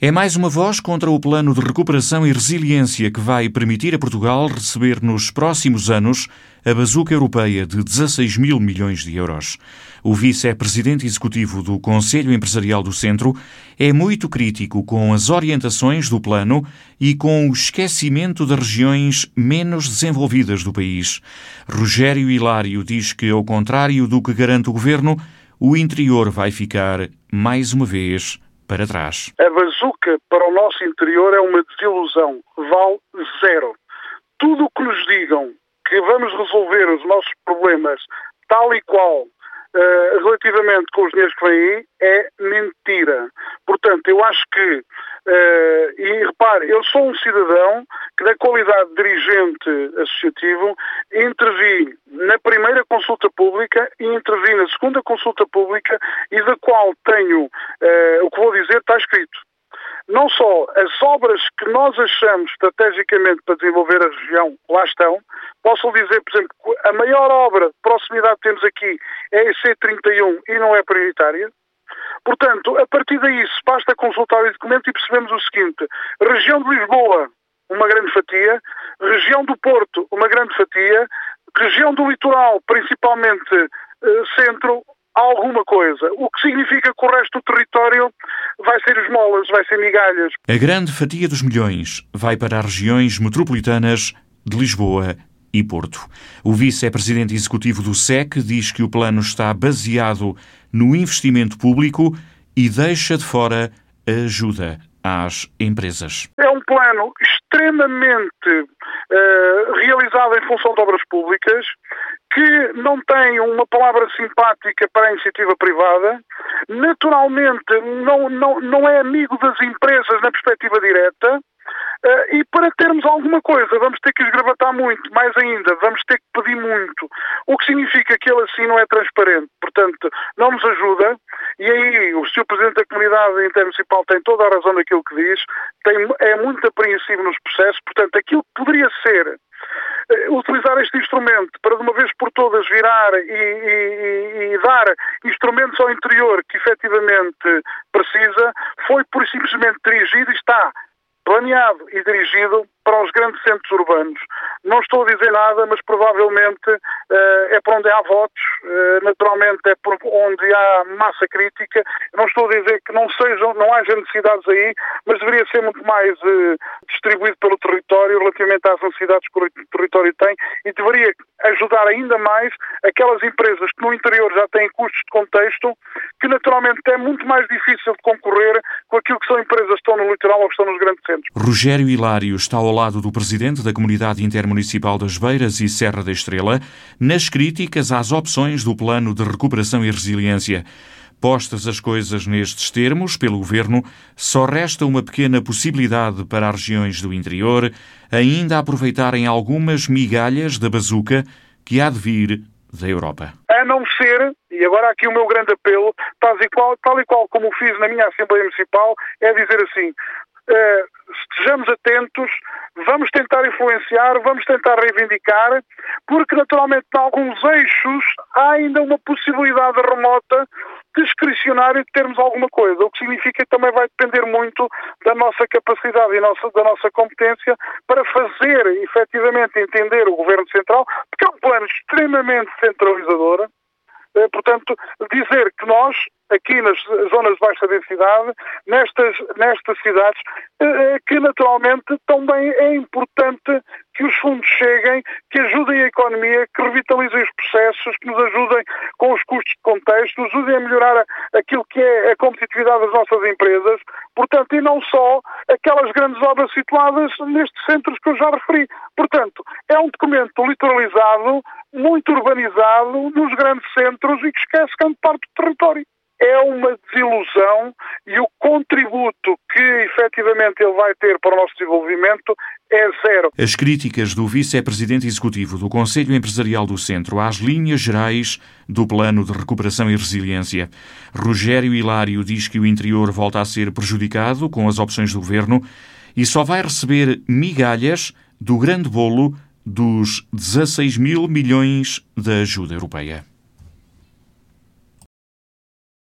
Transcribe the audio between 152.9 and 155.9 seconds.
os grandes centros urbanos. Não estou a dizer nada, mas